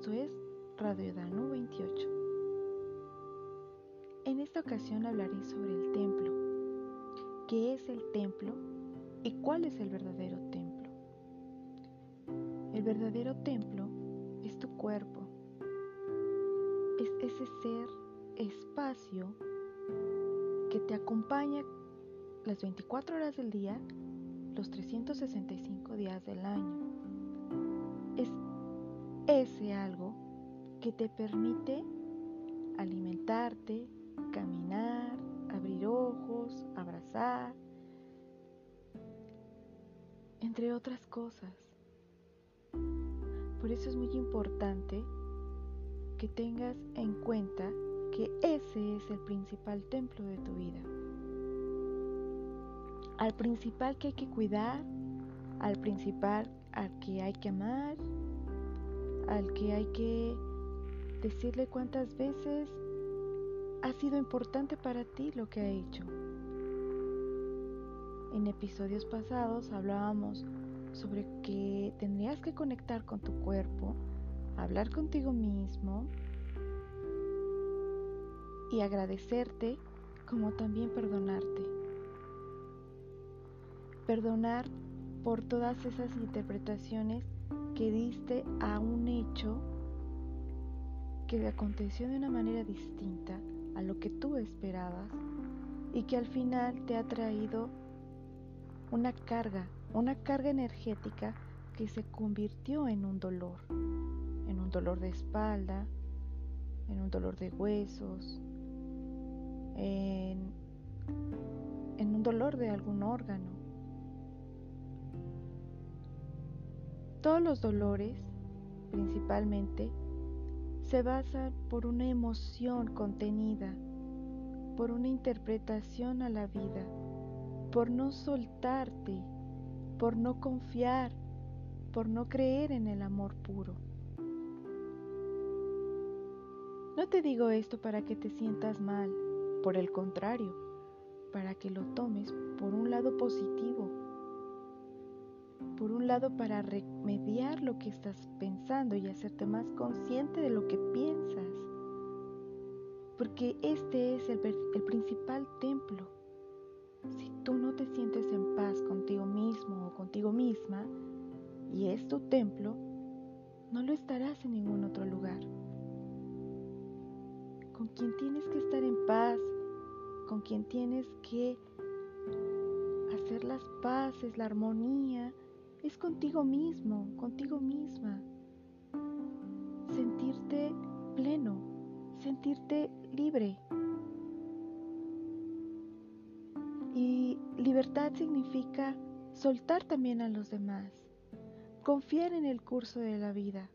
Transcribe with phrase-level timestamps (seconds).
[0.00, 0.30] esto es
[0.78, 2.08] Radio Danu 28.
[4.24, 6.32] En esta ocasión hablaré sobre el templo.
[7.46, 8.54] ¿Qué es el templo
[9.22, 10.90] y cuál es el verdadero templo?
[12.72, 13.90] El verdadero templo
[14.42, 15.20] es tu cuerpo.
[16.98, 17.86] Es ese ser,
[18.36, 19.34] espacio
[20.70, 21.62] que te acompaña
[22.46, 23.78] las 24 horas del día,
[24.56, 26.90] los 365 días del año
[29.30, 30.12] ese algo
[30.80, 31.84] que te permite
[32.78, 33.86] alimentarte,
[34.32, 35.12] caminar,
[35.50, 37.54] abrir ojos, abrazar,
[40.40, 41.54] entre otras cosas.
[43.60, 45.02] Por eso es muy importante
[46.18, 47.70] que tengas en cuenta
[48.10, 50.80] que ese es el principal templo de tu vida.
[53.18, 54.82] Al principal que hay que cuidar,
[55.60, 57.96] al principal al que hay que amar,
[59.28, 60.36] al que hay que
[61.20, 62.68] decirle cuántas veces
[63.82, 66.04] ha sido importante para ti lo que ha hecho.
[68.32, 70.44] En episodios pasados hablábamos
[70.92, 73.94] sobre que tendrías que conectar con tu cuerpo,
[74.56, 76.06] hablar contigo mismo
[78.70, 79.78] y agradecerte
[80.28, 81.62] como también perdonarte.
[84.06, 84.66] Perdonar
[85.24, 87.24] por todas esas interpretaciones
[87.74, 89.58] que diste a un hecho
[91.26, 93.38] que aconteció de una manera distinta
[93.76, 95.10] a lo que tú esperabas
[95.94, 97.68] y que al final te ha traído
[98.90, 101.34] una carga, una carga energética
[101.76, 105.86] que se convirtió en un dolor, en un dolor de espalda,
[106.88, 108.40] en un dolor de huesos,
[109.76, 110.50] en,
[111.98, 113.59] en un dolor de algún órgano.
[117.22, 118.16] Todos los dolores,
[118.90, 119.90] principalmente,
[120.80, 123.74] se basan por una emoción contenida,
[124.78, 126.82] por una interpretación a la vida,
[127.72, 129.22] por no soltarte,
[129.98, 131.12] por no confiar,
[131.92, 133.74] por no creer en el amor puro.
[136.96, 139.10] No te digo esto para que te sientas mal,
[139.62, 140.54] por el contrario,
[141.34, 143.99] para que lo tomes por un lado positivo
[146.18, 151.46] para remediar lo que estás pensando y hacerte más consciente de lo que piensas.
[153.16, 154.40] Porque este es el,
[154.74, 156.08] el principal templo.
[157.16, 160.84] Si tú no te sientes en paz contigo mismo o contigo misma
[161.72, 162.74] y es tu templo,
[163.70, 165.38] no lo estarás en ningún otro lugar.
[167.72, 169.38] Con quien tienes que estar en paz,
[170.28, 171.56] con quien tienes que
[173.14, 175.32] hacer las paces, la armonía,
[175.82, 178.20] es contigo mismo, contigo misma.
[179.92, 180.72] Sentirte
[181.16, 181.56] pleno,
[182.18, 183.58] sentirte libre.
[186.94, 188.94] Y libertad significa
[189.32, 190.92] soltar también a los demás,
[191.82, 193.70] confiar en el curso de la vida,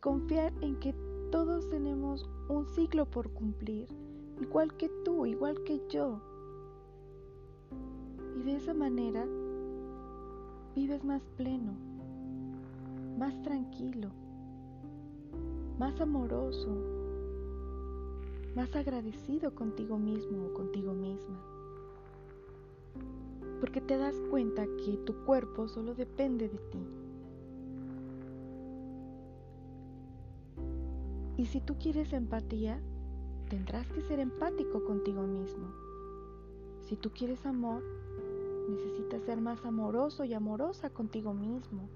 [0.00, 0.94] confiar en que
[1.30, 3.88] todos tenemos un ciclo por cumplir,
[4.40, 6.20] igual que tú, igual que yo.
[8.38, 9.26] Y de esa manera
[11.04, 11.72] más pleno,
[13.18, 14.08] más tranquilo,
[15.78, 16.68] más amoroso,
[18.54, 21.40] más agradecido contigo mismo o contigo misma.
[23.60, 26.78] Porque te das cuenta que tu cuerpo solo depende de ti.
[31.36, 32.80] Y si tú quieres empatía,
[33.48, 35.68] tendrás que ser empático contigo mismo.
[36.80, 37.82] Si tú quieres amor,
[38.68, 41.88] Necesitas ser más amoroso y amorosa contigo mismo.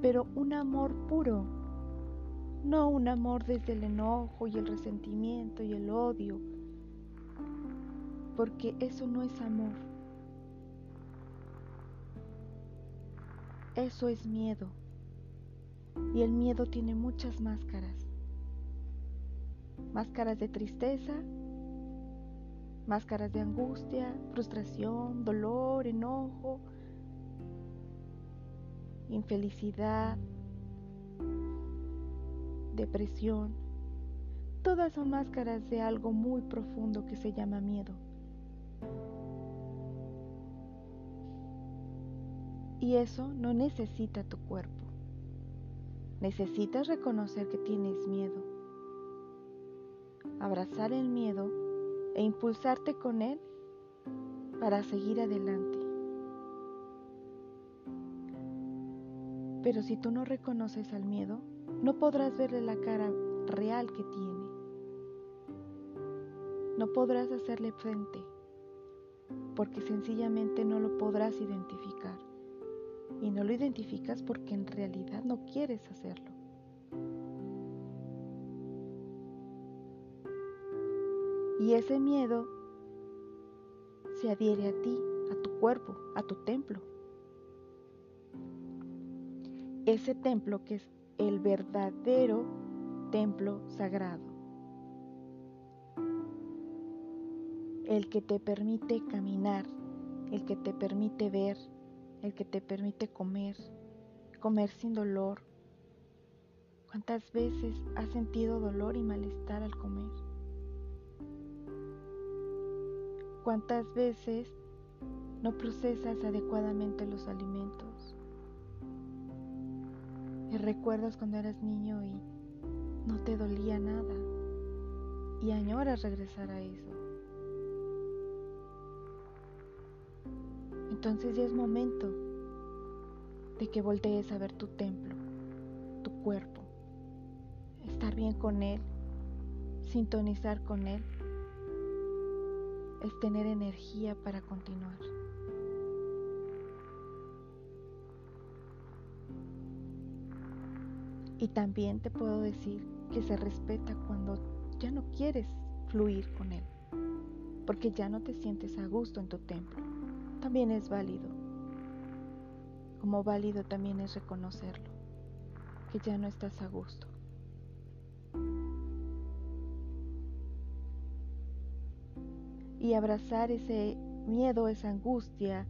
[0.00, 1.44] Pero un amor puro,
[2.64, 6.38] no un amor desde el enojo y el resentimiento y el odio,
[8.36, 9.72] porque eso no es amor.
[13.74, 14.68] Eso es miedo.
[16.14, 18.06] Y el miedo tiene muchas máscaras.
[19.92, 21.14] Máscaras de tristeza,
[22.88, 26.58] máscaras de angustia, frustración, dolor, enojo,
[29.10, 30.16] infelicidad,
[32.74, 33.52] depresión.
[34.62, 37.92] Todas son máscaras de algo muy profundo que se llama miedo.
[42.80, 44.72] Y eso no necesita tu cuerpo.
[46.20, 48.42] Necesitas reconocer que tienes miedo.
[50.40, 51.67] Abrazar el miedo
[52.18, 53.40] e impulsarte con Él
[54.58, 55.78] para seguir adelante.
[59.62, 61.38] Pero si tú no reconoces al miedo,
[61.80, 63.08] no podrás verle la cara
[63.46, 64.48] real que tiene.
[66.76, 68.18] No podrás hacerle frente
[69.54, 72.18] porque sencillamente no lo podrás identificar.
[73.22, 76.37] Y no lo identificas porque en realidad no quieres hacerlo.
[81.60, 82.46] Y ese miedo
[84.20, 84.96] se adhiere a ti,
[85.32, 86.80] a tu cuerpo, a tu templo.
[89.86, 90.88] Ese templo que es
[91.18, 92.44] el verdadero
[93.10, 94.22] templo sagrado.
[97.86, 99.66] El que te permite caminar,
[100.30, 101.56] el que te permite ver,
[102.22, 103.56] el que te permite comer,
[104.40, 105.42] comer sin dolor.
[106.86, 110.27] ¿Cuántas veces has sentido dolor y malestar al comer?
[113.44, 114.48] ¿Cuántas veces
[115.42, 118.16] no procesas adecuadamente los alimentos?
[120.50, 122.20] Y recuerdas cuando eras niño y
[123.06, 124.14] no te dolía nada
[125.40, 126.90] y añoras regresar a eso.
[130.90, 132.10] Entonces ya es momento
[133.58, 135.14] de que voltees a ver tu templo,
[136.02, 136.60] tu cuerpo,
[137.86, 138.80] estar bien con él,
[139.82, 141.02] sintonizar con él
[143.02, 144.98] es tener energía para continuar.
[151.38, 154.36] Y también te puedo decir que se respeta cuando
[154.80, 155.46] ya no quieres
[155.88, 156.64] fluir con Él,
[157.66, 159.78] porque ya no te sientes a gusto en tu templo.
[160.40, 161.28] También es válido.
[163.00, 164.90] Como válido también es reconocerlo,
[165.92, 167.06] que ya no estás a gusto.
[172.88, 175.66] Y abrazar ese miedo, esa angustia,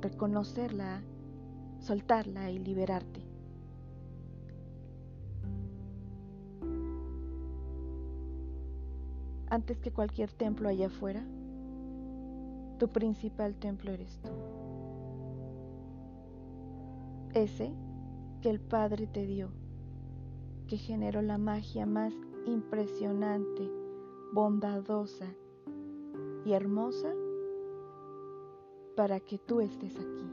[0.00, 1.02] reconocerla,
[1.80, 3.20] soltarla y liberarte.
[9.50, 11.22] Antes que cualquier templo allá afuera,
[12.78, 14.30] tu principal templo eres tú.
[17.34, 17.70] Ese
[18.40, 19.50] que el Padre te dio,
[20.68, 22.14] que generó la magia más
[22.46, 23.70] impresionante,
[24.32, 25.26] bondadosa
[26.44, 27.14] y hermosa
[28.96, 30.30] para que tú estés aquí.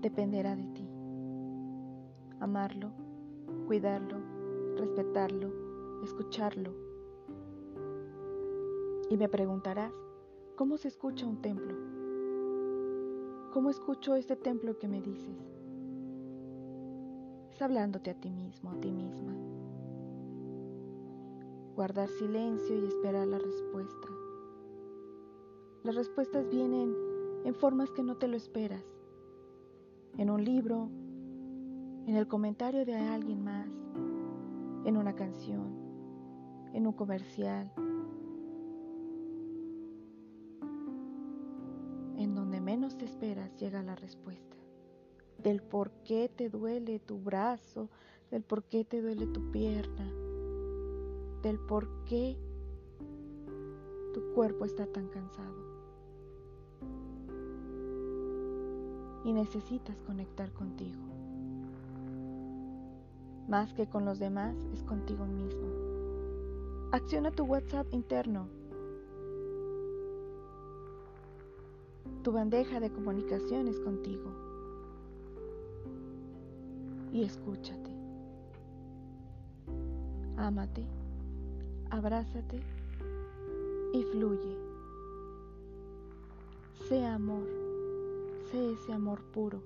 [0.00, 0.88] Dependerá de ti.
[2.40, 2.90] Amarlo,
[3.66, 4.16] cuidarlo,
[4.76, 6.72] respetarlo, escucharlo.
[9.10, 9.92] Y me preguntarás,
[10.56, 11.76] ¿cómo se escucha un templo?
[13.52, 15.36] ¿Cómo escucho este templo que me dices?
[17.52, 19.34] Es hablándote a ti mismo, a ti misma
[21.80, 24.08] guardar silencio y esperar la respuesta.
[25.82, 26.94] Las respuestas vienen
[27.46, 28.84] en formas que no te lo esperas.
[30.18, 30.90] En un libro,
[32.06, 33.70] en el comentario de alguien más,
[34.84, 35.74] en una canción,
[36.74, 37.72] en un comercial,
[42.18, 44.58] en donde menos te esperas llega la respuesta
[45.38, 47.88] del por qué te duele tu brazo,
[48.30, 50.19] del por qué te duele tu pierna,
[51.42, 52.36] del por qué
[54.12, 55.54] tu cuerpo está tan cansado.
[59.24, 60.98] Y necesitas conectar contigo.
[63.48, 65.68] Más que con los demás, es contigo mismo.
[66.92, 68.48] Acciona tu WhatsApp interno.
[72.22, 74.30] Tu bandeja de comunicaciones contigo.
[77.12, 77.90] Y escúchate.
[80.36, 80.86] Ámate
[81.90, 82.60] abrázate
[83.92, 84.56] y fluye.
[86.88, 87.46] Sé amor,
[88.50, 89.60] sé ese amor puro.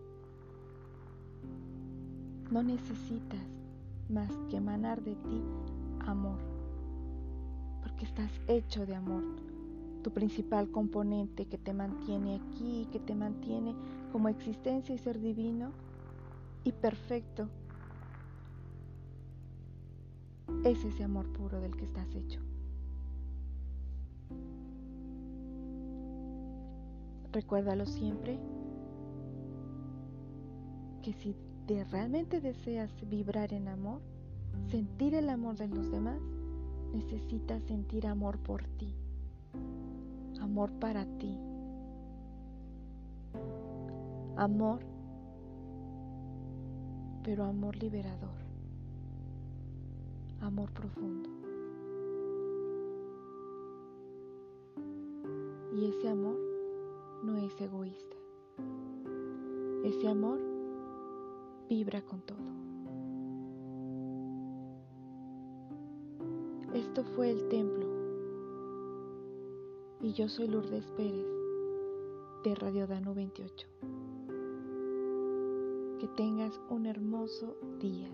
[2.51, 3.41] No necesitas
[4.09, 5.43] más que emanar de ti
[6.07, 6.39] amor,
[7.83, 9.23] porque estás hecho de amor.
[10.03, 13.75] Tu principal componente que te mantiene aquí, que te mantiene
[14.13, 15.73] como existencia y ser divino
[16.63, 17.49] y perfecto
[20.65, 22.41] es ese amor puro del que estás hecho.
[27.33, 28.39] Recuérdalo siempre
[31.03, 31.35] que si
[31.91, 34.01] realmente deseas vibrar en amor,
[34.71, 36.21] sentir el amor de los demás,
[36.93, 38.95] necesitas sentir amor por ti,
[40.41, 41.37] amor para ti,
[44.37, 44.81] amor,
[47.25, 48.44] pero amor liberador
[50.45, 51.31] amor profundo.
[55.75, 56.39] Y ese amor
[57.23, 58.17] no es egoísta.
[59.85, 60.39] Ese amor
[61.69, 62.39] vibra con todo.
[66.75, 67.87] Esto fue el templo.
[70.01, 71.27] Y yo soy Lourdes Pérez
[72.45, 73.67] de Radio Dano 28.
[75.99, 78.11] Que tengas un hermoso día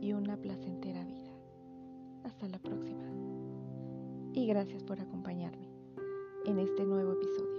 [0.00, 1.23] y una placentera vida.
[2.24, 3.04] Hasta la próxima.
[4.32, 5.68] Y gracias por acompañarme
[6.46, 7.53] en este nuevo episodio.